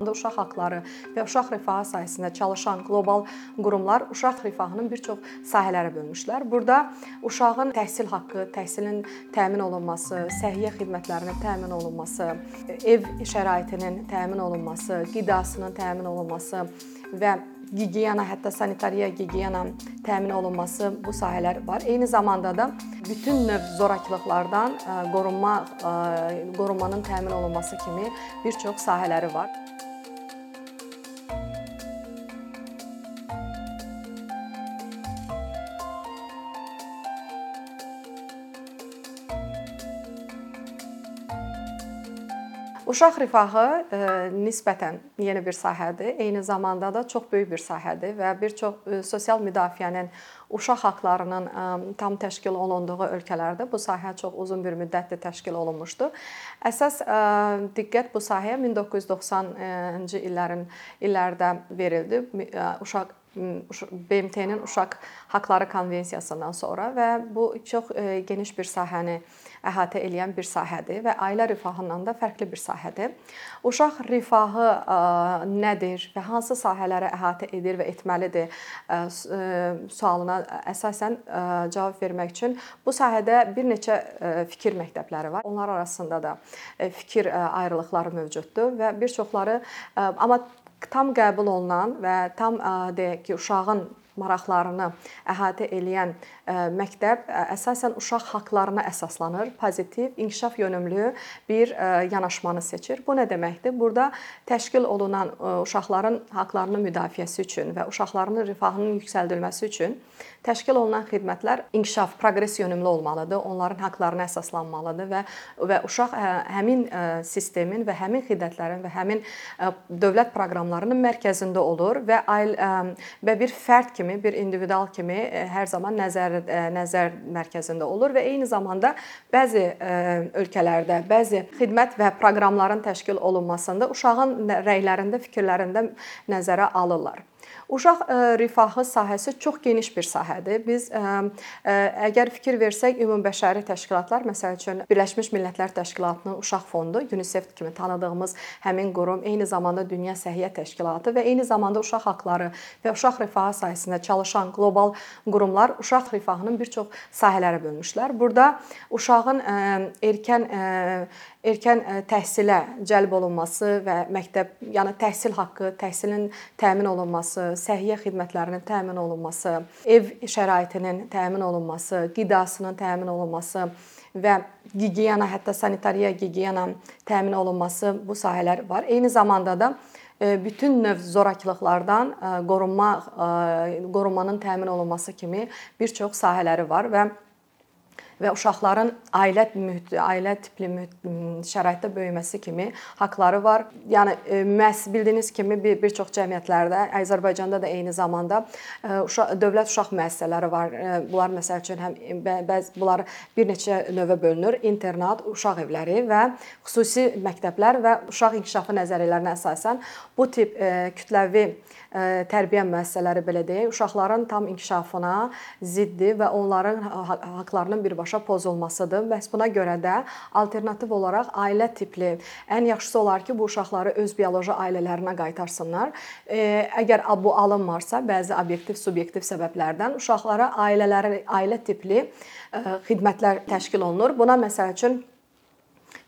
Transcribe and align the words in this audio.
Uşaq 0.00 0.38
haqları 0.40 0.78
və 1.12 1.26
uşaq 1.26 1.50
rifahı 1.52 1.84
sahəsində 1.84 2.30
çalışan 2.32 2.78
qlobal 2.86 3.26
qurumlar 3.58 4.06
uşaq 4.14 4.38
rifahının 4.46 4.86
bir 4.88 5.02
çox 5.04 5.18
sahələrə 5.50 5.90
bölmüşlər. 5.92 6.46
Burada 6.48 6.78
uşağın 7.20 7.74
təhsil 7.76 8.08
haqqı, 8.08 8.46
təhsilin 8.54 9.02
təmin 9.34 9.60
olunması, 9.60 10.22
səhiyyə 10.40 10.72
xidmətlərinin 10.78 11.36
təmin 11.44 11.76
olunması, 11.76 12.30
ev 12.80 13.04
şəraitinin 13.28 14.06
təmin 14.08 14.40
olunması, 14.40 15.02
qidasının 15.12 15.76
təmin 15.76 16.08
olunması 16.08 16.64
və 17.12 17.34
gigiyena, 17.68 18.24
hətta 18.24 18.50
sanitariya, 18.50 19.10
gigiyena 19.18 19.66
təmin 20.06 20.32
olunması 20.32 20.94
bu 21.04 21.12
sahələr 21.12 21.60
var. 21.66 21.84
Eyni 21.84 22.08
zamanda 22.08 22.56
da 22.56 22.70
bütün 23.04 23.44
növ 23.48 23.68
zorakılıqlardan 23.76 24.80
qorunma 25.12 25.54
qorunmanın 26.56 27.04
təmin 27.04 27.36
olunması 27.36 27.76
kimi 27.84 28.08
bir 28.44 28.56
çox 28.64 28.88
sahələri 28.88 29.34
var. 29.34 29.52
Uşaq 42.90 43.20
rifahı 43.22 43.66
nisbətən 44.34 44.96
yeni 45.22 45.40
bir 45.46 45.54
sahədir. 45.54 46.16
Eyni 46.18 46.42
zamanda 46.42 46.88
da 46.94 47.04
çox 47.06 47.28
böyük 47.30 47.52
bir 47.52 47.62
sahədir 47.62 48.16
və 48.18 48.32
bir 48.40 48.56
çox 48.56 48.80
sosial 49.06 49.38
müdafiənin 49.44 50.08
uşaq 50.50 50.82
haqlarının 50.88 51.46
tam 52.00 52.16
təşkil 52.18 52.56
olunduğu 52.58 53.06
ölkələrdə 53.06 53.68
bu 53.70 53.78
sahə 53.78 54.16
çox 54.18 54.34
uzun 54.34 54.64
bir 54.64 54.74
müddətdir 54.80 55.22
təşkil 55.22 55.54
olunmuşdu. 55.60 56.10
Əsas 56.66 56.98
diqqət 57.78 58.10
bu 58.14 58.24
sahəyə 58.26 58.58
1990-cı 58.64 60.24
illərin 60.26 60.66
illərdə 60.98 61.54
verildi. 61.70 62.24
Uşaq 62.82 63.14
BMT-nin 63.36 64.62
Uşaq 64.62 64.96
Haqları 65.28 65.68
Konvensiyasından 65.70 66.52
sonra 66.52 66.90
və 66.96 67.08
bu 67.34 67.54
çox 67.64 67.92
geniş 68.26 68.50
bir 68.58 68.66
sahəni 68.66 69.20
əhatə 69.62 70.00
edən 70.02 70.32
bir 70.36 70.46
sahədir 70.48 71.02
və 71.04 71.14
ailə 71.20 71.46
rifahından 71.52 72.06
da 72.06 72.14
fərqli 72.18 72.48
bir 72.50 72.58
sahədir. 72.58 73.12
Uşaq 73.62 74.00
rifahı 74.08 74.68
nədir 75.46 76.08
və 76.16 76.24
hansı 76.26 76.56
sahələri 76.58 77.10
əhatə 77.14 77.50
edir 77.54 77.78
və 77.78 77.86
etməlidir 77.92 78.48
sualına 79.92 80.40
əsasən 80.72 81.18
cavab 81.70 82.00
vermək 82.02 82.32
üçün 82.34 82.56
bu 82.86 82.94
sahədə 82.96 83.44
bir 83.56 83.68
neçə 83.68 84.00
fikir 84.50 84.74
məktəbləri 84.80 85.30
var. 85.36 85.44
Onlar 85.44 85.68
arasında 85.76 86.22
da 86.22 86.38
fikir 86.80 87.30
ayrılıqları 87.60 88.10
mövcuddur 88.10 88.74
və 88.80 88.94
bir 89.00 89.08
çoxları 89.08 89.60
amma 89.96 90.40
tam 90.90 91.14
qəbul 91.16 91.48
olunan 91.48 91.96
və 92.02 92.16
tam 92.36 92.58
deyək 92.96 93.22
ki, 93.26 93.34
uşağın 93.38 93.84
maraqlarını 94.16 94.90
əhatə 95.30 95.68
edən 95.70 96.14
məktəb 96.74 97.28
əsasən 97.54 97.94
uşaq 98.00 98.26
haqqlarına 98.32 98.82
əsaslanır, 98.90 99.52
pozitiv, 99.60 100.16
inkişaf 100.16 100.58
yönümlü 100.58 101.12
bir 101.48 101.74
yanaşmanı 102.10 102.62
seçir. 102.62 103.02
Bu 103.06 103.14
nə 103.14 103.28
deməkdir? 103.30 103.78
Burada 103.78 104.10
təşkil 104.46 104.84
olunan 104.84 105.30
uşaqların 105.62 106.20
haqqlarının 106.34 106.86
müdafiəsi 106.88 107.46
üçün 107.46 107.74
və 107.76 107.86
uşaqların 107.88 108.46
rifahının 108.46 108.98
yüksəldilməsi 109.00 109.66
üçün 109.66 109.98
təşkil 110.44 110.76
olunan 110.76 111.04
xidmətlər 111.08 111.66
inkişaf, 111.76 112.16
proqres 112.18 112.58
yönümlü 112.60 112.86
olmalıdır. 112.88 113.36
Onların 113.36 113.82
haqqlarına 113.84 114.24
əsaslanmalıdır 114.24 115.10
və 115.10 115.22
və 115.70 115.80
uşaq 115.84 116.16
həmin 116.56 116.86
sistemin 117.26 117.84
və 117.86 117.94
həmin 117.98 118.24
xidmətlərin 118.28 118.80
və 118.84 118.92
həmin 118.94 119.22
dövlət 119.90 120.32
proqramlarının 120.34 121.00
mərkəzində 121.04 121.60
olur 121.60 122.00
və 122.08 122.22
ailə 122.26 122.70
və 123.24 123.36
bir 123.40 123.52
fərd 123.52 123.92
kimi, 124.00 124.16
bir 124.24 124.36
individual 124.40 124.88
kimi 124.96 125.18
hər 125.52 125.68
zaman 125.70 125.98
nəzər 126.00 126.38
nəzər 126.74 127.16
mərkəzində 127.36 127.84
olur 127.84 128.16
və 128.16 128.24
eyni 128.32 128.48
zamanda 128.48 128.94
bəzi 129.32 129.66
ölkələrdə 130.40 131.02
bəzi 131.10 131.44
xidmət 131.60 131.98
və 132.00 132.14
proqramların 132.20 132.80
təşkil 132.86 133.20
olunmasında 133.20 133.90
uşağın 133.92 134.38
rəylərində, 134.64 135.20
fikirlərində 135.28 135.90
nəzərə 136.32 136.72
alırlar. 136.80 137.29
Uşaq 137.70 138.00
rifahı 138.38 138.82
sahəsi 138.82 139.38
çox 139.38 139.60
geniş 139.62 139.92
bir 139.96 140.02
sahədir. 140.02 140.64
Biz 140.66 140.88
əgər 140.90 142.32
fikir 142.34 142.58
versək, 142.58 142.98
ümumbəşəri 143.04 143.62
təşkilatlar, 143.68 144.26
məsəl 144.26 144.56
üçün 144.58 144.82
Birləşmiş 144.90 145.30
Millətlər 145.30 145.70
Təşkilatının 145.76 146.40
Uşaq 146.42 146.66
Fondu, 146.66 147.04
UNICEF 147.12 147.54
kimi 147.54 147.70
tanıdığımız 147.74 148.34
həmin 148.66 148.90
qurum, 148.96 149.22
eyni 149.22 149.46
zamanda 149.46 149.86
Dünya 149.86 150.16
Səhiyyə 150.18 150.50
Təşkilatı 150.56 151.14
və 151.14 151.22
eyni 151.30 151.46
zamanda 151.46 151.78
uşaq 151.84 152.08
haqqları 152.10 152.50
və 152.84 152.94
uşaq 152.96 153.22
rifahı 153.22 153.54
sahəsində 153.62 154.02
çalışan 154.02 154.50
qlobal 154.56 154.96
qurumlar 155.30 155.78
uşaq 155.78 156.10
rifahının 156.16 156.58
bir 156.58 156.74
çox 156.74 156.90
sahələrə 157.14 157.62
bölmüşlər. 157.62 158.18
Burada 158.18 158.56
uşağın 158.90 159.44
erkən 160.02 160.50
erkən 161.40 161.80
təhsilə 162.04 162.58
cəlb 162.84 163.14
olunması 163.16 163.78
və 163.86 163.94
məktəb, 164.12 164.50
yəni 164.74 164.92
təhsil 165.00 165.32
haqqı, 165.38 165.70
təhsilin 165.80 166.26
təmin 166.60 166.84
olunması, 166.90 167.54
səhiyyə 167.60 168.00
xidmətlərinin 168.00 168.64
təmin 168.66 168.96
olunması, 168.96 169.60
ev 169.84 170.10
şəraitinin 170.24 171.06
təmin 171.12 171.44
olunması, 171.44 172.08
qidasının 172.16 172.74
təmin 172.80 173.08
olunması 173.12 173.68
və 174.16 174.40
gigiyena, 174.74 175.28
hətta 175.30 175.54
sanitariya, 175.54 176.10
gigiyena 176.10 176.68
təmin 177.06 177.36
olunması 177.38 177.94
bu 178.06 178.16
sahələr 178.18 178.64
var. 178.68 178.88
Eyni 178.88 179.10
zamanda 179.10 179.54
da 179.60 179.74
bütün 180.20 180.82
növ 180.84 180.98
zorakılıqlardan 181.00 182.14
qorunma 182.48 182.90
qorunmanın 183.92 184.38
təmin 184.38 184.68
olunması 184.68 185.12
kimi 185.12 185.48
bir 185.80 185.88
çox 185.88 186.18
sahələri 186.20 186.68
var 186.68 186.90
və 186.92 187.10
və 188.20 188.32
uşaqların 188.34 188.92
ailə 189.16 189.46
mühit, 189.54 189.92
ailə 189.96 190.34
tipli 190.44 190.68
mühit, 190.68 190.92
şəraitdə 191.48 191.88
böyüməsi 191.94 192.40
kimi 192.44 192.70
haqqları 193.00 193.40
var. 193.44 193.64
Yəni 193.90 194.16
məhz 194.48 194.84
bildiyiniz 194.92 195.30
kimi 195.32 195.56
bir, 195.62 195.78
bir 195.82 195.94
çox 195.96 196.12
cəmiyyətlərdə, 196.16 196.82
Azərbaycanda 197.00 197.60
da 197.62 197.70
eyni 197.70 197.94
zamanda 197.96 198.42
uşaq 198.84 199.34
dövlət 199.40 199.72
uşaq 199.72 199.94
müəssisələri 199.96 200.50
var. 200.52 200.76
Bunlar 201.10 201.34
məsəl 201.38 201.64
üçün 201.64 201.80
həm 201.80 201.96
bəzi 202.48 202.76
bunlar 202.76 203.06
bir 203.36 203.48
neçə 203.48 203.82
növə 203.96 204.20
bölünür. 204.20 204.60
İnternat, 204.62 205.24
uşaq 205.30 205.64
evləri 205.64 206.04
və 206.10 206.22
xüsusi 206.66 207.08
məktəblər 207.24 207.80
və 207.84 207.96
uşaq 208.12 208.36
inkişafı 208.40 208.76
nəzəriyyələrinə 208.76 209.34
əsasən 209.38 209.80
bu 210.18 210.28
tip 210.30 210.56
kütləvi 211.00 211.46
tərbiyə 212.30 212.62
müəssisələri 212.68 213.22
belə 213.26 213.40
deyək, 213.48 213.72
uşaqların 213.72 214.28
tam 214.30 214.46
inkişafına 214.52 215.14
ziddir 215.62 216.14
və 216.20 216.28
onların 216.38 216.84
haqqlarının 217.40 217.82
birbaşa 217.84 218.09
pozulmasıdır. 218.18 219.06
Məhz 219.06 219.28
buna 219.32 219.46
görə 219.46 219.76
də 219.80 220.02
alternativ 220.34 220.90
olaraq 220.92 221.30
ailə 221.34 221.68
tipli 221.74 222.18
ən 222.50 222.66
yaxşısı 222.66 222.98
olar 223.00 223.24
ki, 223.24 223.38
bu 223.38 223.44
uşaqları 223.44 223.94
öz 224.02 224.18
bioloji 224.18 224.50
ailələrinə 224.50 225.16
qaytarsınlar. 225.16 225.92
Əgər 226.82 227.04
bu 227.22 227.36
alınmarsa, 227.38 228.02
bəzi 228.02 228.34
obyektiv, 228.34 228.74
subyektiv 228.74 229.22
səbəblərdən 229.22 229.96
uşaqlara 229.96 230.52
ailələri 230.56 231.22
ailə 231.26 231.60
tipli 231.64 232.08
xidmətlər 232.88 233.46
təşkil 233.46 233.80
olunur. 233.80 234.18
Buna 234.18 234.34
məsəl 234.40 234.74
üçün 234.74 235.04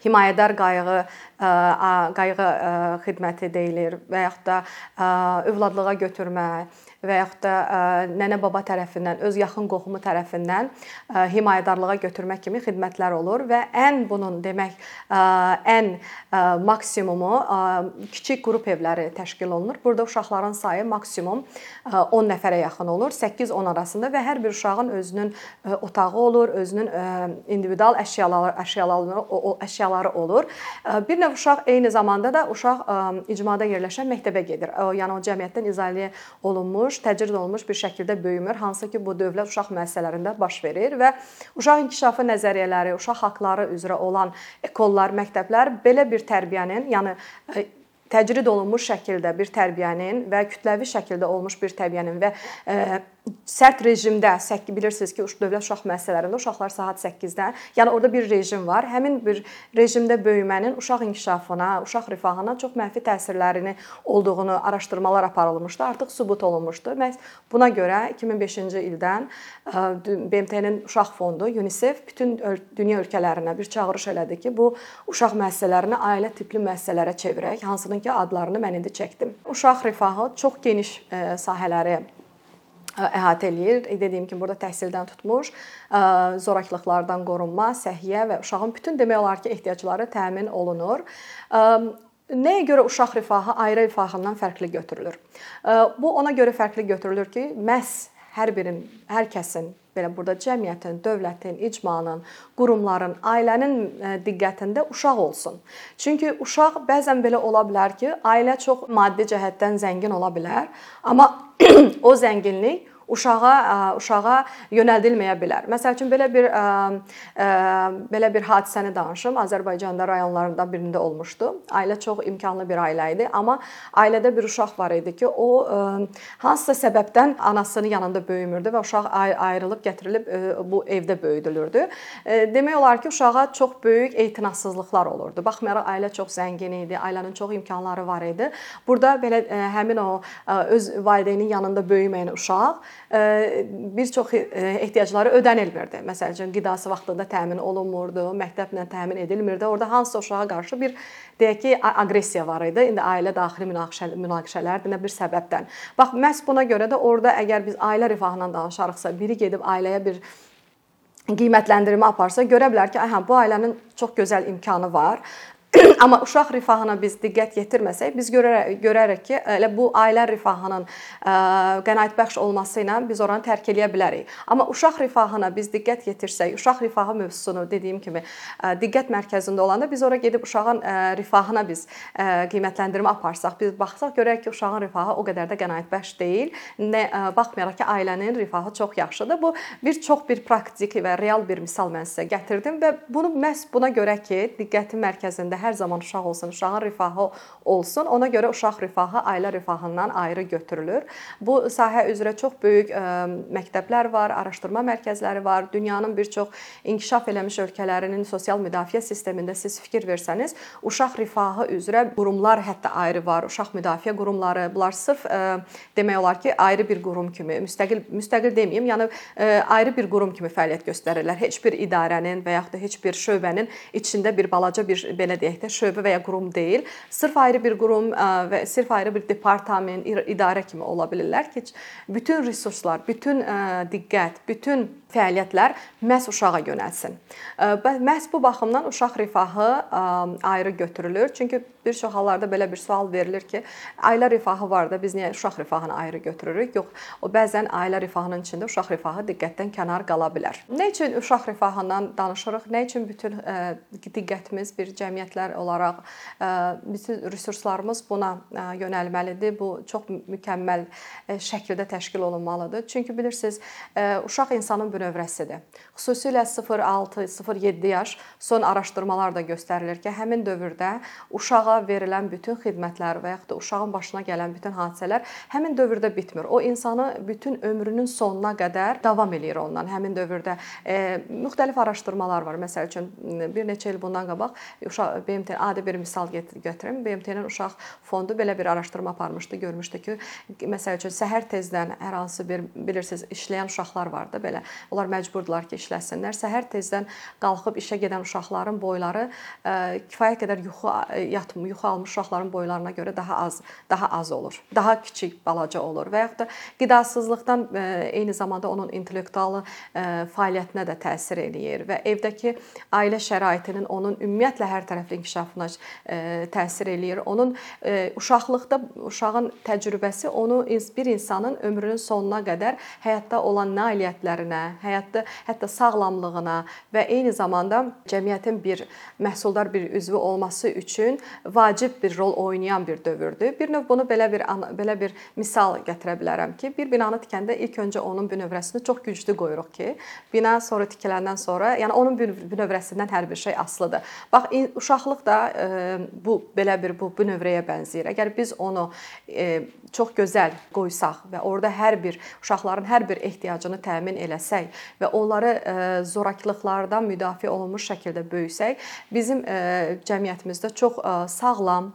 himayədar 0.02 0.56
qayğı 0.58 1.04
qayğı 1.42 2.48
xidməti 3.04 3.50
deyilir 3.52 3.98
və 4.10 4.24
yaxud 4.28 4.46
da 4.46 4.62
övladlığa 5.50 5.94
götürmə 6.06 6.48
və 7.02 7.16
yaxud 7.18 7.42
da 7.42 7.52
nənə-baba 8.14 8.60
tərəfindən, 8.62 9.24
öz 9.26 9.36
yaxın 9.40 9.66
qohumu 9.66 9.98
tərəfindən 9.98 10.68
himayədarlığa 11.32 11.96
götürmək 12.04 12.44
kimi 12.44 12.60
xidmətlər 12.62 13.16
olur 13.16 13.42
və 13.50 13.58
ən 13.74 14.04
bunun 14.10 14.38
demək 14.44 14.76
ən 15.10 15.96
maksimumu 16.62 17.32
kiçik 18.12 18.44
qrup 18.46 18.68
evləri 18.70 19.08
təşkil 19.16 19.50
olunur. 19.50 19.80
Burada 19.82 20.06
uşaqların 20.06 20.54
sayı 20.54 20.84
maksimum 20.86 21.42
10 21.90 22.30
nəfərə 22.30 22.60
yaxın 22.62 22.94
olur, 22.94 23.10
8-10 23.10 23.72
arasında 23.72 24.12
və 24.14 24.22
hər 24.22 24.42
bir 24.44 24.54
uşağın 24.54 24.94
özünün 25.00 25.34
otağı 25.80 26.14
olur, 26.14 26.54
özünün 26.62 26.88
individual 27.48 27.98
əşyaları, 27.98 28.54
əşyaları, 28.62 29.26
əşyaları 29.66 30.14
olur. 30.22 30.46
Bir 31.08 31.18
növ 31.18 31.31
uşaq 31.38 31.62
eyni 31.66 31.90
zamanda 31.90 32.32
da 32.34 32.44
uşaq 32.50 32.82
icmada 33.32 33.66
yerləşən 33.68 34.08
məktəbə 34.12 34.42
gedir. 34.48 34.72
Yəni 34.98 35.16
o 35.16 35.20
cəmiyyətdən 35.26 35.68
izolyə 35.72 36.10
olunmuş 36.42 37.00
təcrid 37.04 37.34
olunmuş 37.34 37.66
bir 37.68 37.78
şəkildə 37.82 38.16
böyümür, 38.24 38.58
hansı 38.62 38.90
ki, 38.90 39.00
bu 39.04 39.14
dövlət 39.18 39.52
uşaq 39.52 39.72
müəssisələrində 39.74 40.34
baş 40.38 40.62
verir 40.64 40.96
və 41.00 41.12
uşaq 41.58 41.84
inkişafı 41.86 42.26
nəzəriyyələri, 42.30 42.96
uşaq 42.98 43.22
haqqları 43.26 43.68
üzrə 43.76 43.98
olan 43.98 44.34
ekollar, 44.62 45.14
məktəblər 45.16 45.76
belə 45.84 46.08
bir 46.10 46.26
tərbiyənin, 46.28 46.90
yəni 46.92 47.16
təcrid 48.12 48.46
olunmuş 48.48 48.90
şəkildə 48.90 49.32
bir 49.38 49.50
tərbiyənin 49.54 50.26
və 50.32 50.44
kütləvi 50.52 50.88
şəkildə 50.88 51.28
olmuş 51.28 51.58
bir 51.62 51.74
tərbiyənin 51.78 52.20
və 52.22 52.32
sərt 53.46 53.84
rejimdə, 53.86 54.32
bilirsiniz 54.74 55.12
ki, 55.14 55.22
dövlət 55.38 55.62
uşaq 55.62 55.84
müəssisələrində 55.86 56.38
uşaqlar 56.40 56.72
saat 56.74 56.98
8-dən, 56.98 57.54
yəni 57.76 57.90
orada 57.94 58.08
bir 58.10 58.24
rejim 58.30 58.64
var. 58.66 58.88
Həmin 58.90 59.20
bir 59.22 59.44
rejimdə 59.76 60.16
böyümənin 60.24 60.74
uşaq 60.80 61.04
inkişafına, 61.06 61.68
uşaq 61.84 62.08
rifahına 62.10 62.56
çox 62.58 62.72
mənfi 62.78 63.02
təsirlərini 63.06 63.76
olduğunu 64.04 64.56
araşdırmalar 64.66 65.28
aparılmışdı, 65.30 65.84
artıq 65.84 66.10
sübut 66.10 66.42
olunmuşdu. 66.42 66.96
Məhz 66.98 67.20
buna 67.52 67.68
görə 67.70 68.00
2005-ci 68.16 68.82
ildən 68.88 69.28
BMT-nin 70.32 70.80
uşaq 70.88 71.12
fondu 71.18 71.46
UNICEF 71.46 72.02
bütün 72.08 72.34
dünya 72.76 73.04
ölkələrinə 73.04 73.54
bir 73.58 73.70
çağırış 73.70 74.08
elədi 74.14 74.40
ki, 74.40 74.56
bu 74.56 74.72
uşaq 75.06 75.36
müəssisələrini 75.38 76.00
ailə 76.10 76.32
tipli 76.34 76.58
müəssisələrə 76.58 77.14
çevirək, 77.22 77.62
hansının 77.70 78.02
ki 78.02 78.10
adlarını 78.12 78.58
mən 78.66 78.80
indi 78.80 78.90
çəkdim. 78.90 79.36
Uşaq 79.46 79.86
rifahı 79.86 80.32
çox 80.36 80.58
geniş 80.62 80.96
sahələri 81.38 82.00
əhatə 82.98 83.48
eləyir. 83.48 83.82
Dediyim 84.00 84.26
kimi 84.28 84.40
burada 84.40 84.58
təhsildən 84.66 85.08
tutmuş, 85.14 85.52
zorakılıqlardan 86.44 87.24
qorunma, 87.28 87.72
səhiyyə 87.78 88.28
və 88.30 88.40
uşağın 88.44 88.74
bütün 88.74 88.98
demək 89.00 89.18
olar 89.24 89.42
ki, 89.42 89.52
ehtiyacları 89.56 90.06
təmin 90.12 90.48
olunur. 90.52 91.06
Nəyə 92.32 92.62
görə 92.68 92.84
uşaq 92.88 93.16
rifahı 93.18 93.52
ayrı 93.64 93.88
rifahından 93.88 94.38
fərqli 94.40 94.70
götürülür? 94.72 95.18
Bu 95.98 96.16
ona 96.16 96.32
görə 96.36 96.54
fərqli 96.56 96.86
götürülür 96.88 97.32
ki, 97.32 97.50
məhz 97.56 98.11
hər 98.36 98.52
birin, 98.56 98.82
hər 99.12 99.28
kəsin 99.32 99.72
belə 99.96 100.08
burada 100.16 100.34
cəmiyyətin, 100.40 101.00
dövlətin, 101.04 101.58
icmanın, 101.68 102.22
qurumların, 102.56 103.18
ailənin 103.28 103.74
diqqətində 104.24 104.86
uşaq 104.92 105.20
olsun. 105.20 105.58
Çünki 106.00 106.32
uşaq 106.40 106.80
bəzən 106.88 107.20
belə 107.24 107.40
ola 107.40 107.64
bilər 107.68 107.96
ki, 108.00 108.14
ailə 108.24 108.56
çox 108.62 108.86
maddi 108.88 109.28
cəhətdən 109.34 109.76
zəngin 109.82 110.16
ola 110.16 110.32
bilər, 110.32 110.70
amma 111.04 111.28
o 112.08 112.14
zənginlik 112.16 112.88
uşağa 113.12 113.96
uşağa 114.00 114.38
yönəldilməyə 114.72 115.36
bilər. 115.40 115.68
Məsəl 115.72 115.96
üçün 115.96 116.10
belə 116.12 116.28
bir 116.32 116.48
belə 118.12 118.32
bir 118.34 118.46
hadisəni 118.48 118.94
danışım. 118.94 119.36
Azərbaycanda 119.42 120.06
rayonlarından 120.08 120.72
birində 120.72 121.00
olmuşdu. 121.02 121.52
Ailə 121.70 121.98
çox 122.00 122.24
imkanlı 122.26 122.68
bir 122.68 122.80
ailə 122.82 123.08
idi, 123.14 123.28
amma 123.32 123.58
ailədə 123.92 124.32
bir 124.36 124.48
uşaq 124.48 124.78
var 124.78 124.94
idi 124.96 125.14
ki, 125.16 125.26
o 125.28 125.66
hansısa 126.44 126.74
səbəbdən 126.86 127.36
anasının 127.38 127.88
yanında 127.92 128.22
böyümürdü 128.28 128.72
və 128.74 128.82
uşaq 128.84 129.08
ayrılıb 129.12 129.84
gətirilib 129.84 130.30
bu 130.70 130.84
evdə 130.86 131.16
böyüdülürdü. 131.22 131.86
Demək 132.54 132.76
olar 132.76 133.02
ki, 133.02 133.08
uşağa 133.08 133.52
çox 133.52 133.70
böyük 133.84 134.14
etinasızlıqlar 134.14 135.06
olurdu. 135.06 135.44
Baxmayaraq 135.44 135.88
ailə 135.94 136.12
çox 136.12 136.32
zəngin 136.38 136.74
idi, 136.84 136.96
ailənin 136.96 137.34
çox 137.34 137.52
imkanları 137.54 138.06
var 138.06 138.22
idi. 138.22 138.50
Burada 138.86 139.14
belə 139.22 139.42
həmin 139.76 140.00
o 140.00 140.20
öz 140.46 140.90
valideynin 141.04 141.48
yanında 141.48 141.80
böyüməyən 141.80 142.32
uşaq 142.32 142.80
bir 143.10 144.06
çox 144.12 144.34
ehtiyacları 144.34 145.34
ödənilmirdi. 145.38 146.00
Məsələn, 146.06 146.52
qidası 146.52 146.90
vaxtında 146.90 147.26
təmin 147.28 147.58
olunmurdu, 147.60 148.30
məktəblə 148.38 148.86
təmin 148.88 149.20
edilmirdi. 149.24 149.66
Orda 149.66 149.90
hansısa 149.90 150.18
uşağa 150.18 150.46
qarşı 150.48 150.80
bir 150.80 150.94
deyək 151.40 151.60
ki, 151.60 151.74
aqressiya 151.82 152.46
var 152.46 152.64
idi. 152.68 152.86
İndi 152.92 153.00
ailə 153.00 153.34
daxili 153.36 153.68
münaqişələrdir 153.68 154.94
nə 154.94 155.02
bir 155.02 155.12
səbəbdən. 155.12 155.68
Bax, 155.98 156.16
məhz 156.24 156.46
buna 156.46 156.64
görə 156.64 156.88
də 156.88 156.96
orada 156.96 157.36
əgər 157.42 157.66
biz 157.66 157.76
ailə 157.76 158.08
rifahından 158.14 158.54
danışarıqsa, 158.54 159.12
biri 159.20 159.36
gedib 159.36 159.60
ailəyə 159.60 160.04
bir 160.04 160.22
qiymətləndirmə 161.28 162.08
aparsa, 162.08 162.42
görə 162.48 162.72
bilər 162.72 162.90
ki, 162.90 162.98
aha, 162.98 163.20
bu 163.28 163.36
ailənin 163.38 163.76
çox 163.96 164.16
gözəl 164.16 164.48
imkanı 164.50 164.92
var 164.92 165.20
Amma 166.00 166.20
uşaq 166.22 166.50
rifahına 166.52 166.94
biz 167.00 167.14
diqqət 167.22 167.56
yetirməsək, 167.56 168.12
biz 168.16 168.28
görərək, 168.32 168.74
görərək 168.82 169.20
ki, 169.24 169.36
elə 169.54 169.70
bu 169.72 169.88
ailə 169.96 170.26
rifahının 170.28 170.84
qənaətbəxş 171.86 172.36
olması 172.42 172.82
ilə 172.82 172.98
biz 173.08 173.22
oranı 173.24 173.44
tərk 173.46 173.70
eləyə 173.72 173.88
bilərik. 173.92 174.28
Amma 174.52 174.66
uşaq 174.68 175.00
rifahına 175.06 175.48
biz 175.56 175.70
diqqət 175.72 176.04
yetirsək, 176.10 176.56
uşaq 176.58 176.82
rifahı 176.84 177.14
mövzusunu 177.22 177.64
dediyim 177.70 178.02
kimi 178.04 178.20
diqqət 178.82 179.08
mərkəzində 179.14 179.64
olanda 179.64 179.88
biz 179.90 180.02
ora 180.04 180.18
gedib 180.20 180.44
uşağın 180.44 180.82
rifahına 181.22 181.64
biz 181.68 181.86
qiymətləndirmə 182.18 183.14
aparsaq, 183.14 183.56
biz 183.60 183.72
baxsaq 183.78 184.12
görərək 184.18 184.44
ki, 184.44 184.52
uşağın 184.52 184.86
rifahı 184.88 185.16
o 185.16 185.24
qədər 185.24 185.48
də 185.54 185.60
qənaətbəxş 185.62 186.12
deyil. 186.20 186.52
Nə 186.82 187.06
baxmayaraq 187.36 187.80
ki, 187.80 187.88
ailənin 187.88 188.36
rifahı 188.42 188.74
çox 188.76 188.98
yaxşıdır. 189.00 189.40
Bu 189.40 189.54
bir 189.84 190.00
çox 190.04 190.28
bir 190.28 190.44
praktik 190.44 190.98
və 191.00 191.16
real 191.20 191.48
bir 191.48 191.64
misal 191.64 191.88
mən 191.94 192.04
sizə 192.04 192.28
gətirdim 192.28 192.76
və 192.82 192.94
bunu 193.08 193.32
məhz 193.32 193.64
buna 193.72 193.88
görə 193.94 194.18
ki, 194.20 194.44
diqqətin 194.60 195.00
mərkəzində 195.00 195.61
hər 195.62 195.76
zaman 195.78 196.02
uşaq 196.02 196.26
olsun, 196.26 196.48
uşağın 196.48 196.80
rifahı 196.86 197.28
olsun. 197.64 198.06
Ona 198.06 198.28
görə 198.28 198.50
uşaq 198.50 198.80
rifahı 198.82 199.22
ailə 199.32 199.52
rifahından 199.52 200.10
ayrı 200.10 200.42
götürülür. 200.42 201.06
Bu 201.40 201.58
sahə 201.70 202.06
üzrə 202.12 202.34
çox 202.36 202.56
böyük 202.62 202.90
ə, 202.90 203.02
məktəblər 203.54 204.10
var, 204.12 204.34
araşdırma 204.42 204.82
mərkəzləri 204.90 205.44
var. 205.44 205.68
Dünyanın 205.72 206.16
bir 206.16 206.30
çox 206.30 206.48
inkişaf 206.84 207.28
eləmiş 207.28 207.58
ölkələrinin 207.66 208.24
sosial 208.28 208.60
müdafiə 208.60 209.02
sistemində 209.04 209.54
siz 209.54 209.78
fikir 209.80 210.06
versəniz, 210.08 210.56
uşaq 210.82 211.18
rifahı 211.18 211.68
üzrə 211.76 212.04
qurumlar 212.14 212.62
hətta 212.66 212.92
ayrı 213.04 213.24
var. 213.26 213.46
Uşaq 213.48 213.74
müdafiə 213.76 214.16
qurumları, 214.16 214.68
bunlar 214.74 214.96
sırf 214.96 215.26
ə, 215.26 215.60
demək 215.96 216.18
olar 216.18 216.40
ki, 216.40 216.54
ayrı 216.58 216.88
bir 216.88 217.02
qurum 217.02 217.32
kimi, 217.32 217.60
müstəqil 217.66 218.04
müstəqil 218.10 218.56
deməyim, 218.56 218.88
yəni 218.90 219.08
ə, 219.08 219.50
ayrı 219.76 219.94
bir 219.96 220.10
qurum 220.10 220.32
kimi 220.34 220.50
fəaliyyət 220.52 220.86
göstərirlər. 220.88 221.38
Heç 221.42 221.60
bir 221.64 221.76
idarənin 221.86 222.42
və 222.44 222.56
yaxud 222.56 222.76
da 222.76 222.82
heç 222.82 222.98
bir 223.04 223.18
şöbənin 223.18 223.68
içində 223.94 224.32
bir 224.36 224.50
balaca 224.50 224.84
bir 224.88 225.04
belə 225.18 225.36
deyək 225.40 225.51
də 225.60 225.68
şöbə 225.72 226.04
və 226.06 226.14
ya 226.16 226.22
qurum 226.22 226.54
deyil. 226.54 226.86
Sırf 227.10 227.36
ayrı 227.36 227.64
bir 227.64 227.78
qurum 227.78 228.10
və 228.12 228.64
sırf 228.66 228.90
ayrı 228.92 229.14
bir 229.14 229.28
departament, 229.28 230.06
idarə 230.06 230.64
kimi 230.66 230.82
ola 230.82 231.08
bilirlər 231.10 231.50
ki, 231.52 231.64
bütün 232.08 232.46
resurslar, 232.46 233.02
bütün 233.08 233.42
diqqət, 233.92 234.42
bütün 234.48 234.88
fəaliyyətlər 235.12 235.74
məhz 236.00 236.28
uşağa 236.32 236.62
yönəlsin. 236.64 237.18
Məhz 237.82 238.30
bu 238.32 238.42
baxımdan 238.42 238.86
uşaq 238.88 239.18
rifahı 239.18 239.70
ayrı 240.42 240.70
götürülür. 240.70 241.28
Çünki 241.34 241.64
bir 241.84 241.92
çox 241.92 242.14
hallarda 242.14 242.46
belə 242.46 242.70
bir 242.72 242.76
sual 242.76 243.12
verilir 243.12 243.40
ki, 243.40 243.62
ailə 243.98 244.30
rifahı 244.30 244.70
var 244.70 244.90
da 244.90 245.02
biz 245.02 245.14
niyə 245.14 245.30
uşaq 245.30 245.58
rifahını 245.60 245.94
ayrı 245.94 246.18
götürürük? 246.18 246.76
Yox, 246.76 246.86
o 247.22 247.28
bəzən 247.28 247.68
ailə 247.68 248.00
rifahının 248.00 248.40
içində 248.46 248.64
uşaq 248.70 248.92
rifahı 248.94 249.26
diqqətdən 249.28 249.72
kənar 249.74 250.06
qala 250.08 250.30
bilər. 250.32 250.62
Nə 250.70 250.88
üçün 250.94 251.16
uşaq 251.18 251.48
rifahından 251.50 252.12
danışırıq? 252.16 252.70
Nə 252.72 252.84
üçün 252.86 253.08
bütün 253.08 253.36
diqqətimiz 254.06 254.78
bir 254.78 254.94
cəmiyyətlər 255.42 255.54
olaraq 255.56 256.02
bütün 256.84 257.30
resurslarımız 257.30 258.04
buna 258.08 258.40
yönəlməlidir? 258.52 259.58
Bu 259.58 259.82
çox 259.86 260.08
mükəmməl 260.08 260.86
şəkildə 261.28 261.86
təşkil 261.88 262.20
olunmalıdır. 262.20 262.86
Çünki 262.86 263.16
bilirsiniz, 263.16 263.60
uşaq 264.24 264.54
insanın 264.54 264.90
bünövrəsidir. 264.92 265.60
Xüsusilə 265.96 266.44
0-6-0-7 266.44 267.86
yaş 267.86 268.18
son 268.38 268.62
araşdırmalar 268.62 269.34
da 269.34 269.40
göstərilir 269.40 270.00
ki, 270.02 270.10
həmin 270.10 270.44
dövrdə 270.46 271.00
uşağa 271.30 271.82
verilən 271.88 272.30
bütün 272.30 272.56
xidmətlər 272.56 273.22
və 273.22 273.36
yaxud 273.36 273.50
da 273.50 273.56
uşağın 273.56 273.92
başına 273.92 274.22
gələn 274.22 274.54
bütün 274.54 274.72
hadisələr 274.72 275.22
həmin 275.52 275.76
dövrdə 275.76 276.14
bitmir. 276.16 276.44
O 276.44 276.60
insanı 276.60 277.16
bütün 277.26 277.60
ömrünün 277.62 278.06
sonuna 278.06 278.54
qədər 278.54 279.02
davam 279.04 279.32
eləyir 279.32 279.58
ondan. 279.62 279.88
Həmin 279.88 280.16
dövrdə 280.16 280.56
e, 280.86 281.22
müxtəlif 281.28 281.78
araşdırmalar 281.78 282.42
var. 282.42 282.58
Məsəl 282.62 282.88
üçün 282.88 283.10
bir 283.54 283.66
neçə 283.68 283.92
il 283.92 284.00
bundan 284.02 284.26
qabaq 284.28 284.56
uşaq 284.86 285.22
BMT 285.32 285.56
adi 285.58 285.86
bir 285.86 285.94
misal 286.00 286.28
gətirim. 286.32 287.02
BMT-nin 287.04 287.44
uşaq 287.48 287.76
fondu 288.04 288.36
belə 288.36 288.56
bir 288.58 288.66
araşdırma 288.66 289.10
aparmışdı, 289.10 289.56
görmüşdü 289.56 290.02
ki, 290.02 290.16
məsəl 290.68 290.98
üçün 291.00 291.14
səhər 291.14 291.48
tezdən 291.50 291.96
hər 292.00 292.16
hansı 292.16 292.46
bir 292.48 292.64
bilirsiniz 292.74 293.24
işləyən 293.32 293.70
uşaqlar 293.72 294.12
var 294.12 294.32
da 294.32 294.40
belə. 294.42 294.62
Onlar 294.90 295.08
məcburdular 295.12 295.68
ki, 295.70 295.78
işləsinlər. 295.80 296.36
Səhər 296.36 296.68
tezdən 296.72 297.08
qalxıb 297.42 297.78
işə 297.80 297.98
gedən 298.02 298.26
uşaqların 298.26 298.80
boyları 298.82 299.28
e, 299.28 299.74
kifayət 300.12 300.42
qədər 300.44 300.64
yuxu 300.66 300.92
yatmı, 301.32 301.68
yuxu 301.72 301.88
almış 301.88 302.10
uşaqların 302.10 302.52
boylarına 302.52 302.92
görə 302.96 303.16
daha 303.16 303.36
az, 303.46 303.62
daha 303.90 304.10
az 304.18 304.32
olur. 304.32 304.62
Daha 304.74 305.00
kiçik, 305.02 305.40
balaca 305.46 305.80
olur 305.80 306.12
və 306.12 306.26
yaxud 306.26 306.44
da 306.44 306.48
qidasızlıqdan 306.78 307.68
e, 307.74 308.10
eyni 308.12 308.34
zamanda 308.34 308.70
onun 308.70 308.92
intellektual 308.92 309.60
e, 309.62 310.04
fəaliyyətinə 310.36 310.86
də 310.88 310.98
təsir 311.02 311.40
eləyir 311.46 311.86
və 311.88 312.02
evdəki 312.12 312.56
ailə 312.92 313.20
şəraitinin 313.22 313.88
onun 313.88 314.18
ümumiyyətlə 314.20 314.68
hər 314.68 314.86
tərəfli 314.88 315.11
inkişafına 315.12 315.66
təsir 316.54 316.90
eləyir. 316.92 317.22
Onun 317.26 317.56
uşaqlıqda 318.16 318.80
uşağın 318.96 319.52
təcrübəsi 319.64 320.28
onu 320.28 320.66
bir 320.96 321.06
insanın 321.06 321.56
ömrünün 321.62 321.96
sonuna 321.96 322.40
qədər 322.46 322.76
həyatda 323.04 323.40
olan 323.42 323.74
nailiyyətlərinə, 323.76 324.62
həyatda 324.82 325.24
hətta 325.46 325.68
sağlamlığına 325.68 326.58
və 326.94 327.06
eyni 327.08 327.32
zamanda 327.32 327.84
cəmiyyətin 328.08 328.62
bir 328.64 328.84
məhsuldar 329.20 329.72
bir 329.72 329.90
üzvü 329.90 330.16
olması 330.16 330.68
üçün 330.68 331.20
vacib 331.44 332.02
bir 332.02 332.18
rol 332.18 332.32
oynayan 332.32 332.86
bir 332.86 333.04
dövrdür. 333.04 333.58
Bir 333.60 333.72
növ 333.72 333.88
bunu 333.88 334.02
belə 334.02 334.32
bir 334.32 334.46
belə 334.78 334.98
bir 335.00 335.14
misal 335.36 335.78
gətirə 335.86 336.16
bilərəm 336.20 336.56
ki, 336.56 336.72
bir 336.78 336.90
binanı 336.92 337.18
tikəndə 337.22 337.56
ilk 337.56 337.78
öncə 337.78 338.00
onun 338.00 338.28
bünövrəsini 338.30 338.82
çox 338.84 339.02
güclü 339.02 339.36
qoyuruq 339.36 339.70
ki, 339.72 339.96
bina 340.32 340.60
sonra 340.60 340.84
tikiləndən 340.84 341.36
sonra, 341.36 341.74
yəni 341.80 341.92
onun 341.92 342.18
bünövrəsindən 342.18 343.10
hər 343.12 343.30
bir 343.30 343.36
şey 343.36 343.56
asılıdır. 343.58 344.00
Bax 344.32 344.50
uşaq 344.76 345.01
uşaqlıq 345.02 345.26
da 345.26 346.08
bu 346.24 346.42
belə 346.56 346.76
bir 346.82 346.98
bu 346.98 347.12
bu 347.16 347.24
növrəyə 347.24 347.62
bənzəyir. 347.66 348.08
Əgər 348.12 348.32
biz 348.36 348.54
onu 348.58 348.90
çox 349.92 350.12
gözəl 350.16 350.52
qoysaq 350.72 351.28
və 351.32 351.40
orada 351.42 351.68
hər 351.68 351.98
bir 352.02 352.18
uşaqların 352.42 352.86
hər 352.86 353.08
bir 353.08 353.20
ehtiyacını 353.22 353.80
təmin 353.82 354.16
eləsək 354.16 354.70
və 355.00 355.10
onları 355.12 356.04
zorakılıqlardan 356.04 357.04
müdafiə 357.04 357.48
olunmuş 357.48 357.90
şəkildə 357.90 358.24
böyüsək, 358.30 358.78
bizim 359.12 359.42
cəmiyyətimizdə 360.06 360.72
çox 360.74 360.98
sağlam, 361.28 361.92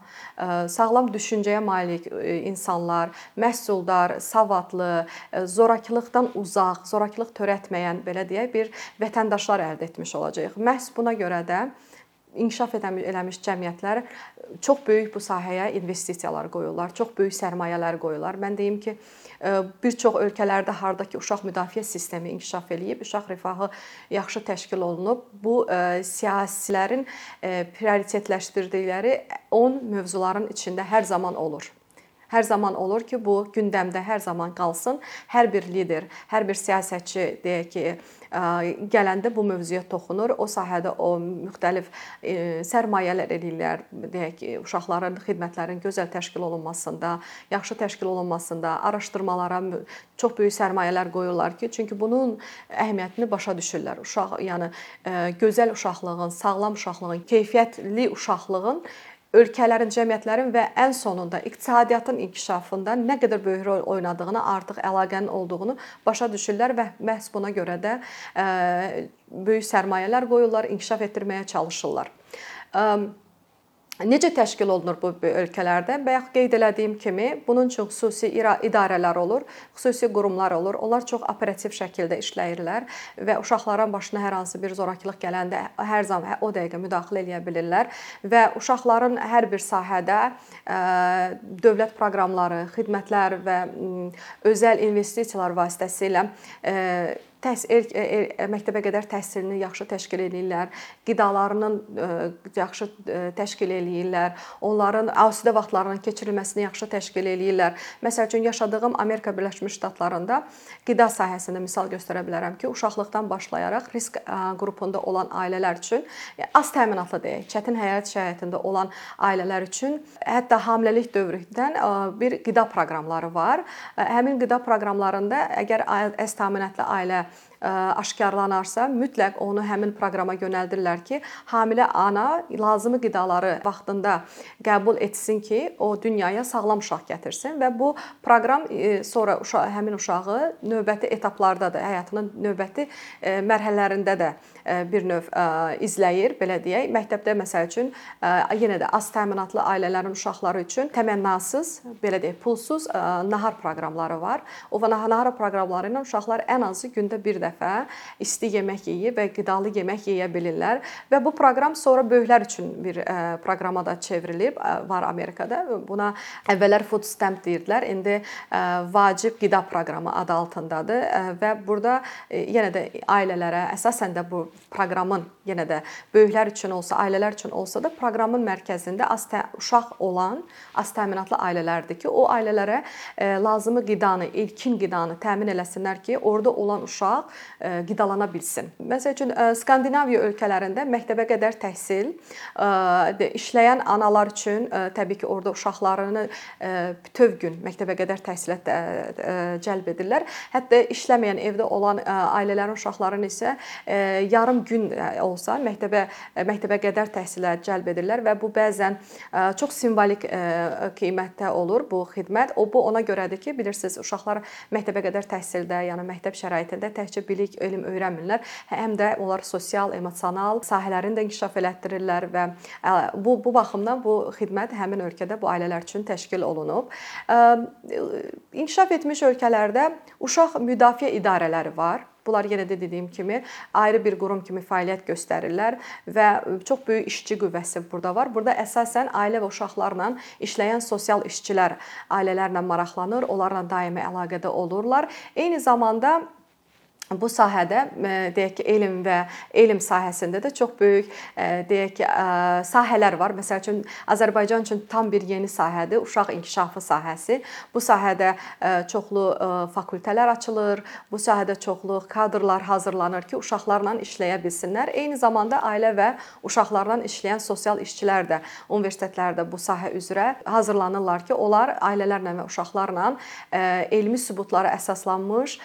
sağlam 0.67 1.11
düşüncəyə 1.13 1.63
malik 1.63 2.07
insanlar, 2.45 3.09
məhsuldar, 3.37 4.19
savadlı, 4.19 5.07
zorakılıqdan 5.45 6.33
uzaq, 6.35 6.85
zorakılıq 6.85 7.33
törətməyən 7.33 8.03
belə 8.05 8.27
deyək 8.29 8.53
bir 8.53 8.71
vətəndaşlar 9.01 9.63
əldə 9.71 9.89
etmiş 9.89 10.15
olacağıq. 10.15 10.57
Məhz 10.57 10.91
buna 10.95 11.13
görə 11.17 11.43
də 11.47 11.67
inkişaf 12.35 12.75
eləmiş 12.77 13.39
cəmiyyətlər 13.45 14.03
çox 14.61 14.83
böyük 14.87 15.13
bu 15.15 15.19
sahəyə 15.23 15.71
investisiyalar 15.79 16.49
qoyurlar, 16.51 16.93
çox 16.95 17.13
böyük 17.17 17.35
sərmayələr 17.35 17.97
qoyurlar. 18.01 18.37
Mən 18.39 18.57
deyim 18.57 18.79
ki, 18.83 18.95
e, 19.41 19.53
bir 19.83 19.97
çox 20.03 20.19
ölkələrdə 20.21 20.75
hardakı 20.81 21.19
uşaq 21.19 21.45
müdafiə 21.47 21.83
sistemi 21.83 22.31
inkişaf 22.35 22.71
eləyib, 22.71 23.01
uşaq 23.05 23.31
rifahı 23.33 23.69
yaxşı 24.13 24.43
təşkil 24.51 24.85
olunub, 24.89 25.25
bu 25.43 25.57
e, 25.71 26.03
siyasilərin 26.07 27.05
e, 27.41 27.65
prioritetləşdirdikləri 27.79 29.17
10 29.51 29.81
mövzuların 29.95 30.47
içində 30.53 30.87
hər 30.87 31.07
zaman 31.07 31.35
olur. 31.35 31.71
Hər 32.27 32.43
zaman 32.43 32.75
olur 32.75 33.05
ki, 33.07 33.19
bu 33.23 33.45
gündəmdə 33.55 34.01
hər 34.03 34.19
zaman 34.19 34.53
qalsın. 34.55 34.99
Hər 35.31 35.51
bir 35.53 35.67
lider, 35.71 36.07
hər 36.27 36.47
bir 36.47 36.59
siyasətçi 36.59 37.27
deyək 37.43 37.69
ki, 37.71 37.83
gələndə 38.91 39.31
bu 39.31 39.45
mövzuya 39.47 39.85
toxunur. 39.87 40.33
O 40.35 40.47
sahədə 40.51 40.91
o 40.99 41.13
müxtəlif 41.23 41.87
sərmayələr 42.67 43.31
eləyirlər, 43.37 43.85
deyək 43.91 44.35
ki, 44.41 44.51
uşaqların 44.65 45.15
xidmətlərin 45.23 45.79
gözəl 45.83 46.11
təşkil 46.11 46.43
olunmasında, 46.43 47.17
yaxşı 47.51 47.79
təşkil 47.79 48.11
olunmasında, 48.11 48.75
araşdırmalara 48.91 49.61
çox 50.19 50.35
böyük 50.37 50.55
sərmayələr 50.59 51.11
qoyurlar 51.13 51.55
ki, 51.57 51.71
çünki 51.71 51.95
bunun 51.99 52.35
əhəmiyyətini 52.69 53.31
başa 53.31 53.55
düşürlər. 53.55 54.03
Uşaq, 54.03 54.39
yəni 54.43 54.73
gözəl 55.39 55.71
uşaqlığın, 55.71 56.35
sağlam 56.35 56.75
uşaqlığın, 56.75 57.23
keyfiyyətli 57.31 58.09
uşaqlığın 58.11 58.83
ölkələrin, 59.35 59.91
cəmiyyətlərin 59.93 60.51
və 60.55 60.63
ən 60.79 60.95
sonunda 60.95 61.41
iqtisadiyyatın 61.47 62.19
inkişafında 62.27 62.95
nə 62.99 63.19
qədər 63.21 63.43
böyük 63.43 63.65
rol 63.65 63.85
oynadığını, 63.95 64.39
artıq 64.53 64.79
əlaqənin 64.87 65.27
olduğunu 65.27 65.77
başa 66.05 66.29
düşürlər 66.31 66.75
və 66.77 66.89
məhz 67.03 67.29
buna 67.33 67.51
görə 67.55 67.77
də 67.83 67.97
böyük 69.31 69.67
sərmayələr 69.67 70.27
qoyurlar, 70.29 70.69
inkişaf 70.71 71.03
etdirməyə 71.09 71.45
çalışırlar. 71.53 72.11
Necə 74.05 74.29
təşkil 74.29 74.69
olunur 74.69 74.99
bu 75.01 75.09
ölkələrdə? 75.25 75.95
Bayaq 76.05 76.27
qeyd 76.35 76.53
elədiyim 76.53 76.91
kimi, 77.01 77.31
bunun 77.47 77.71
üçün 77.71 77.87
xüsusi 77.89 78.29
idarələr 78.29 79.17
olur, 79.17 79.45
xüsusi 79.73 80.11
qurumlar 80.13 80.53
olur. 80.53 80.77
Onlar 80.85 81.05
çox 81.09 81.23
operativ 81.25 81.73
şəkildə 81.73 82.19
işləyirlər 82.21 82.85
və 83.17 83.39
uşaqların 83.41 83.93
başına 83.93 84.21
hər 84.21 84.37
hansı 84.37 84.61
bir 84.61 84.75
zorakılıq 84.77 85.17
gələndə 85.23 85.63
hər 85.81 86.05
zaman 86.05 86.37
o 86.45 86.51
dəqiqə 86.53 86.77
müdaxilə 86.83 87.23
edə 87.25 87.41
bilirlər 87.47 87.89
və 88.21 88.43
uşaqların 88.61 89.17
hər 89.17 89.49
bir 89.49 89.65
sahədə 89.65 90.19
dövlət 91.65 91.97
proqramları, 91.97 92.67
xidmətlər 92.77 93.39
və 93.47 93.57
özəl 94.45 94.85
investisiyalar 94.91 95.57
vasitəsilə 95.57 96.27
təhsil 97.47 97.73
er, 97.73 97.87
er, 97.95 98.51
məktəbə 98.51 98.83
qədər 98.85 99.07
təhsilini 99.09 99.61
yaxşı 99.63 99.87
təşkil 99.95 100.25
eləyirlər, 100.27 100.69
qidalarının 101.07 101.79
yaxşı 102.55 102.89
təşkil 103.37 103.73
eləyirlər, 103.79 104.35
onların 104.67 105.11
asudə 105.25 105.53
vaxtlarının 105.55 106.03
keçirilməsini 106.05 106.65
yaxşı 106.67 106.89
təşkil 106.91 107.31
eləyirlər. 107.33 107.77
Məsəl 108.03 108.27
üçün 108.29 108.43
yaşadığım 108.47 108.99
Amerika 108.99 109.31
Birləşmiş 109.37 109.77
Ştatlarında 109.77 110.41
qida 110.87 111.07
sahəsində 111.13 111.61
misal 111.63 111.89
göstərə 111.91 112.23
bilərəm 112.27 112.57
ki, 112.59 112.67
uşaqlıqdan 112.71 113.29
başlayaraq 113.29 113.89
risk 113.93 114.19
qrupunda 114.59 114.99
olan 114.99 115.31
ailələr 115.31 115.79
üçün 115.79 116.03
az 116.57 116.71
təminatlı 116.75 117.21
deyək, 117.23 117.47
çətin 117.51 117.77
həyat 117.79 118.09
şəraitində 118.11 118.61
olan 118.67 118.91
ailələr 119.17 119.67
üçün 119.67 119.99
hətta 120.25 120.59
hamiləlik 120.67 121.13
dövründən 121.13 121.77
bir 122.19 122.39
qida 122.45 122.67
proqramları 122.71 123.31
var. 123.33 123.63
Həmin 123.95 124.39
qida 124.41 124.59
proqramlarında 124.65 125.43
əgər 125.63 125.85
az 125.87 126.35
təminatlı 126.37 126.87
ailə 126.87 127.23
aşkarlanarsa, 127.61 128.87
mütləq 128.91 129.39
onu 129.43 129.63
həmin 129.65 129.93
proqrama 129.97 130.35
yönəldirlər 130.37 131.03
ki, 131.07 131.21
hamilə 131.51 131.87
ana 131.93 132.43
lazımi 132.51 132.99
qidaları 133.01 133.57
vaxtında 133.65 134.19
qəbul 134.63 134.99
etsin 135.01 135.41
ki, 135.41 135.75
o 135.79 135.93
dünyaya 136.01 136.43
sağlam 136.43 136.83
uşaq 136.83 137.07
gətirsin 137.09 137.57
və 137.61 137.71
bu 137.79 137.93
proqram 138.25 138.67
sonra 139.07 139.39
uşaq 139.41 139.71
həmin 139.73 139.97
uşağı 139.97 140.39
növbəti 140.63 141.09
etaplarda 141.17 141.71
da, 141.73 141.81
həyatının 141.81 142.31
növbəti 142.45 142.87
mərhələlərində 143.23 144.17
də 144.19 144.31
bir 144.91 145.07
növ 145.07 145.29
izləyir, 145.83 146.35
belə 146.39 146.59
deyək. 146.63 146.91
Məktəbdə 146.93 147.33
məsəl 147.39 147.67
üçün 147.69 147.91
yenə 148.59 148.77
də 148.81 148.89
az 148.93 149.09
təminatlı 149.15 149.63
ailələrin 149.63 150.13
uşaqları 150.13 150.65
üçün 150.67 150.91
təmənnasız, 150.93 151.73
belə 152.03 152.21
deyək, 152.21 152.37
pulsuz 152.43 152.87
nahar 152.93 153.57
proqramları 153.61 154.21
var. 154.21 154.43
O 154.71 154.81
nahar 154.81 155.31
proqramları 155.37 155.91
ilə 155.93 156.03
uşaqlar 156.05 156.45
ən 156.47 156.67
azı 156.69 156.91
gündə 156.95 157.23
bir 157.23 157.39
dəfə 157.47 157.73
isti 158.23 158.51
yemək 158.57 158.87
yeyib 158.91 159.17
və 159.17 159.27
qidalı 159.35 159.71
yemək 159.75 160.09
yeyə 160.11 160.29
bilirlər 160.33 160.83
və 161.11 161.21
bu 161.23 161.33
proqram 161.35 161.75
sonra 161.75 162.05
böyüklər 162.07 162.45
üçün 162.47 162.71
bir 162.83 163.01
proqrama 163.43 163.85
da 163.85 163.97
çevrilib 163.99 164.59
var 164.89 165.07
Amerikada. 165.07 165.63
Buna 165.87 166.13
əvvəllər 166.49 166.85
food 166.87 167.07
stamp 167.07 167.43
deyirdilər. 167.45 167.87
İndi 167.87 168.21
vacib 168.93 169.39
qida 169.39 169.63
proqramı 169.69 170.13
adı 170.21 170.33
altındadır 170.33 171.05
və 171.41 171.53
burada 171.67 172.01
yenə 172.29 172.71
də 172.73 172.85
ailələrə 173.07 173.67
əsasən 173.73 174.15
də 174.15 174.25
bu 174.29 174.47
proqramın 174.73 175.25
yenə 175.47 175.67
də 175.67 175.81
böyüklər 176.13 176.51
üçün 176.51 176.73
olsa, 176.75 176.97
ailələr 177.03 177.35
üçün 177.37 177.53
olsa 177.55 177.81
da 177.83 177.91
proqramın 177.93 178.43
mərkəzində 178.45 179.07
az 179.13 179.27
uşaq 179.57 179.97
olan 179.99 180.41
az 180.75 180.91
təminatlı 180.95 181.37
ailələrdir 181.37 181.99
ki, 182.01 182.09
o 182.09 182.27
ailələrə 182.31 182.81
e, 183.17 183.27
lazımi 183.43 183.83
qidanı, 183.85 184.29
ilkin 184.33 184.77
qidanı 184.79 185.17
təmin 185.23 185.51
eləsinlər 185.53 186.01
ki, 186.03 186.17
orada 186.17 186.51
olan 186.51 186.83
uşaq 186.87 187.25
e, 187.27 187.36
qidalana 187.87 188.27
bilsin. 188.33 188.71
Məsəl 188.79 189.15
üçün 189.15 189.33
e, 189.33 189.49
Skandinaviya 189.57 190.23
ölkələrində 190.29 190.85
məktəbə 190.89 191.27
qədər 191.31 191.57
təhsil 191.61 192.13
işləyən 193.37 193.81
analar 193.85 194.31
üçün 194.31 194.67
təbii 194.95 195.21
ki, 195.21 195.27
orada 195.27 195.51
uşaqlarını 195.55 196.27
bütöv 197.05 197.37
gün 197.41 197.57
məktəbə 197.65 197.95
qədər 197.99 198.21
təhsilə 198.25 198.57
cəlb 199.63 199.89
edirlər. 199.93 200.25
Hətta 200.53 200.83
işləməyən 200.93 201.41
evdə 201.49 201.65
olan 201.65 202.01
ailələrin 202.03 202.77
uşaqlarını 202.77 203.29
isə 203.29 203.55
yarım 204.31 204.63
gün 204.65 204.91
e, 204.91 205.21
olsa 205.21 205.57
məktəbə 205.61 206.03
e, 206.35 206.45
məktəbə 206.47 206.79
qədər 206.81 207.11
təhsilə 207.13 207.55
cəlb 207.65 207.91
edirlər 207.93 208.23
və 208.25 208.35
bu 208.39 208.49
bəzən 208.53 208.97
e, 208.97 209.43
çox 209.59 209.75
simvolik 209.81 210.25
qiymətdə 210.97 211.51
olur 211.53 211.85
bu 211.89 212.03
xidmət. 212.11 212.55
O 212.57 212.65
bu 212.71 212.81
ona 212.89 213.01
görədir 213.05 213.39
ki, 213.41 213.53
bilirsiniz, 213.57 213.97
uşaqlar 214.01 214.41
məktəbə 214.73 215.03
qədər 215.07 215.27
təhsildə, 215.29 215.83
yəni 215.89 216.05
məktəb 216.07 216.37
şəraitində 216.37 216.91
təkcə 216.95 217.23
bilik, 217.27 217.57
elm 217.61 217.85
öyrənmirlər, 217.89 218.43
həm 218.71 218.97
də 218.99 219.13
onlar 219.23 219.45
sosial, 219.47 219.93
emosional 219.97 220.63
sahələrini 220.67 221.17
də 221.17 221.27
inkişaf 221.27 221.57
elətdirirlər 221.61 222.29
və 222.33 222.47
bu 223.15 223.37
bu 223.43 223.53
baxımdan 223.53 224.03
bu 224.03 224.17
xidmət 224.37 224.75
həmin 224.77 225.05
ölkədə 225.09 225.39
bu 225.41 225.49
ailələr 225.51 225.85
üçün 225.87 226.05
təşkil 226.07 226.45
olunub. 226.47 226.91
İnkişaf 228.53 228.91
etmiş 228.99 229.23
ölkələrdə 229.31 229.89
uşaq 230.19 230.59
müdafiə 230.63 231.13
idarələri 231.19 231.75
var. 231.77 232.05
Bunlar 232.27 232.43
yenə 232.51 232.65
də 232.67 232.75
dediyim 232.75 233.07
kimi 233.07 233.37
ayrı 233.73 234.01
bir 234.03 234.17
qurum 234.19 234.41
kimi 234.43 234.59
fəaliyyət 234.59 235.05
göstərirlər 235.07 235.77
və 236.11 236.27
çox 236.67 236.81
böyük 236.87 237.07
işçi 237.07 237.37
qüvvəsi 237.39 237.85
burada 237.91 238.11
var. 238.15 238.33
Burada 238.35 238.57
əsasən 238.65 239.13
ailə 239.15 239.39
və 239.39 239.47
uşaqlarla 239.47 240.09
işləyən 240.43 240.83
sosial 240.83 241.23
işçilər 241.29 241.77
ailələrlə 242.11 242.65
maraqlanır, 242.67 243.29
onlarla 243.31 243.63
daimi 243.69 244.03
əlaqədə 244.03 244.51
olurlar. 244.51 245.07
Eyni 245.35 245.61
zamanda 245.63 246.19
bu 247.15 247.29
sahədə 247.31 247.83
e, 247.95 248.15
deyək 248.35 248.55
ki, 248.59 248.65
elm 248.67 248.97
və 249.05 249.17
elm 249.55 249.79
sahəsində 249.83 250.41
də 250.43 250.51
çox 250.55 250.73
böyük 250.79 251.07
e, 251.37 251.63
deyək 251.69 251.93
ki, 251.99 252.03
e, 252.03 252.25
sahələr 252.67 253.17
var. 253.19 253.35
Məsəl 253.37 253.61
üçün 253.61 253.79
Azərbaycan 254.11 254.65
üçün 254.65 254.83
tam 254.89 255.11
bir 255.11 255.23
yeni 255.27 255.47
sahədir, 255.47 256.01
uşaq 256.03 256.33
inkişafı 256.35 256.83
sahəsi. 256.83 257.39
Bu 257.73 257.79
sahədə 257.83 258.33
çoxlu 258.91 259.23
fakültələr 259.75 260.33
açılır. 260.33 260.83
Bu 261.11 261.19
sahədə 261.21 261.57
çoxlu 261.59 262.01
kadrlar 262.09 262.61
hazırlanır 262.67 263.27
ki, 263.29 263.37
uşaqlarla 263.39 263.97
işləyə 264.03 264.39
bilsinlər. 264.43 264.91
Eyni 264.93 265.17
zamanda 265.17 265.61
ailə 265.63 265.93
və 265.97 266.09
uşaqlarla 266.43 266.99
işləyən 267.07 267.39
sosial 267.43 267.79
işçilər 267.83 268.27
də 268.27 268.41
universitetlərdə 268.69 269.45
bu 269.47 269.59
sahə 269.61 269.93
üzrə 269.95 270.35
hazırlanırlar 270.45 271.25
ki, 271.27 271.33
onlar 271.33 271.75
ailələrlə 271.81 272.35
və 272.41 272.47
uşaqlarla 272.49 273.13
elmi 273.95 274.19
sübutlara 274.19 274.73
əsaslanmış 274.75 275.57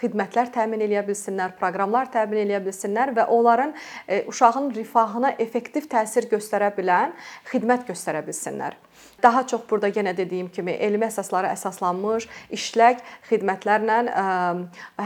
xidmətlər 0.00 0.52
təmin 0.54 0.85
edə 0.86 1.02
bilsinlər, 1.06 1.54
proqramlar 1.60 2.10
təmin 2.14 2.46
edə 2.46 2.62
bilsinlər 2.64 3.12
və 3.16 3.26
onların 3.34 3.74
uşağın 4.30 4.72
rifahına 4.78 5.34
effektiv 5.42 5.90
təsir 5.92 6.30
göstərə 6.30 6.72
bilən 6.76 7.14
xidmət 7.50 7.86
göstərə 7.90 8.24
bilsinlər. 8.26 8.78
Daha 9.22 9.46
çox 9.48 9.64
burada 9.70 9.88
yenə 9.88 10.12
dediyim 10.16 10.48
kimi 10.52 10.72
elmi 10.72 11.06
əsaslara 11.08 11.50
əsaslanmış 11.56 12.28
işlək 12.52 13.02
xidmətlərlə 13.30 13.98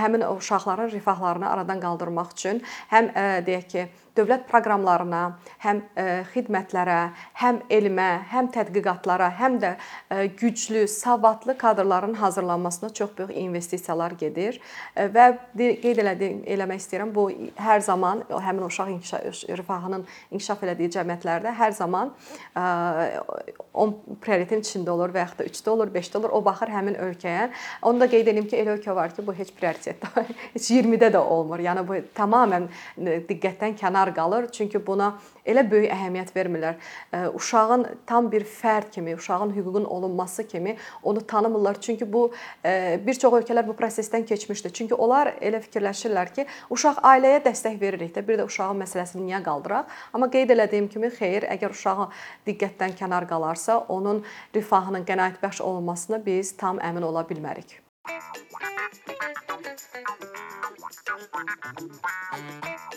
həmin 0.02 0.26
uşaqların 0.28 0.90
rifahlarını 0.94 1.50
aradan 1.50 1.82
qaldırmaq 1.82 2.34
üçün 2.36 2.62
həm 2.90 3.10
deyək 3.46 3.66
ki, 3.70 3.86
dövlət 4.16 4.46
proqramlarına, 4.50 5.22
həm 5.64 5.82
e, 5.96 6.06
xidmətlərə, 6.32 6.98
həm 7.40 7.60
elmə, 7.72 8.08
həm 8.32 8.50
tədqiqatlara, 8.54 9.30
həm 9.40 9.58
də 9.62 9.74
e, 9.76 10.26
güclü, 10.26 10.86
savadlı 10.88 11.56
kadrların 11.58 12.14
hazırlanmasına 12.14 12.90
çox 12.90 13.10
böyük 13.18 13.36
investisiyalar 13.36 14.16
gedir 14.20 14.60
e, 14.96 15.06
və 15.14 15.26
qeyd 15.56 16.02
elədiyim 16.04 16.42
eləmək 16.46 16.82
istəyirəm 16.82 17.14
bu 17.14 17.28
hər 17.60 17.80
zaman 17.84 18.24
həmin 18.30 18.66
uşaq 18.66 18.94
inkişaf 18.96 19.44
rifahının 19.60 20.06
inkişaf 20.30 20.64
elədiyi 20.66 20.92
cəmiyyətlərdə 20.96 21.54
hər 21.60 21.74
zaman 21.76 22.14
10 22.56 23.94
prioritetin 24.22 24.64
içində 24.64 24.92
olur 24.94 25.12
və 25.14 25.24
yaxud 25.24 25.40
da 25.40 25.46
3-də 25.46 25.70
olur, 25.70 25.90
5-də 25.94 26.18
olur. 26.18 26.32
O 26.34 26.40
baxır 26.44 26.72
həmin 26.72 26.96
ölkəyə. 27.00 27.50
Onu 27.86 28.00
da 28.02 28.08
qeyd 28.10 28.30
edim 28.32 28.48
ki, 28.48 28.58
elə 28.60 28.76
ölkə 28.76 28.94
var 28.96 29.14
ki, 29.14 29.24
bu 29.26 29.34
heç 29.36 29.52
prioritetdə, 29.56 30.24
heç 30.54 30.70
20-də 30.74 31.12
də 31.14 31.22
olmur. 31.22 31.62
Yəni 31.62 31.84
bu 31.86 32.00
tamamilə 32.16 33.20
diqqətdən 33.28 33.76
kənar 33.80 33.99
kənar 34.00 34.14
qalır. 34.14 34.50
Çünki 34.52 34.86
buna 34.86 35.18
elə 35.46 35.64
böyük 35.70 35.90
əhəmiyyət 35.92 36.32
vermirlər. 36.34 36.76
Uşağın 37.34 37.86
tam 38.06 38.30
bir 38.32 38.44
fərd 38.44 38.90
kimi, 38.90 39.14
uşağın 39.14 39.54
hüququnun 39.54 39.84
olunması 39.84 40.46
kimi 40.46 40.76
onu 41.02 41.20
tanımırlar. 41.26 41.80
Çünki 41.80 42.12
bu 42.12 42.32
bir 42.64 43.14
çox 43.14 43.32
ölkələr 43.32 43.66
bu 43.66 43.72
prosesdən 43.72 44.24
keçmişdi. 44.24 44.72
Çünki 44.72 44.94
onlar 44.94 45.34
elə 45.40 45.60
fikirləşirlər 45.60 46.32
ki, 46.34 46.46
uşaq 46.70 47.02
ailəyə 47.02 47.42
dəstək 47.44 47.80
veririk 47.80 48.14
də, 48.16 48.26
bir 48.26 48.38
də 48.40 48.46
uşağın 48.46 48.80
məsələsini 48.84 49.26
niyə 49.26 49.42
qaldıraq? 49.44 49.84
Amma 50.12 50.30
qeyd 50.30 50.50
elədiyim 50.50 50.88
kimi, 50.88 51.10
xeyr, 51.10 51.48
əgər 51.56 51.70
uşağı 51.76 52.08
diqqətdən 52.46 52.96
kənar 52.98 53.28
qalarsa, 53.28 53.78
onun 53.88 54.24
rifahının 54.54 55.04
qənaətbəxş 55.04 55.62
olunmasına 55.62 56.24
biz 56.24 56.56
tam 56.56 56.78
əmin 56.78 57.04
ola 57.04 57.26
bilmərik. 57.28 57.80
Thank 61.40 62.74
you. 62.74 62.89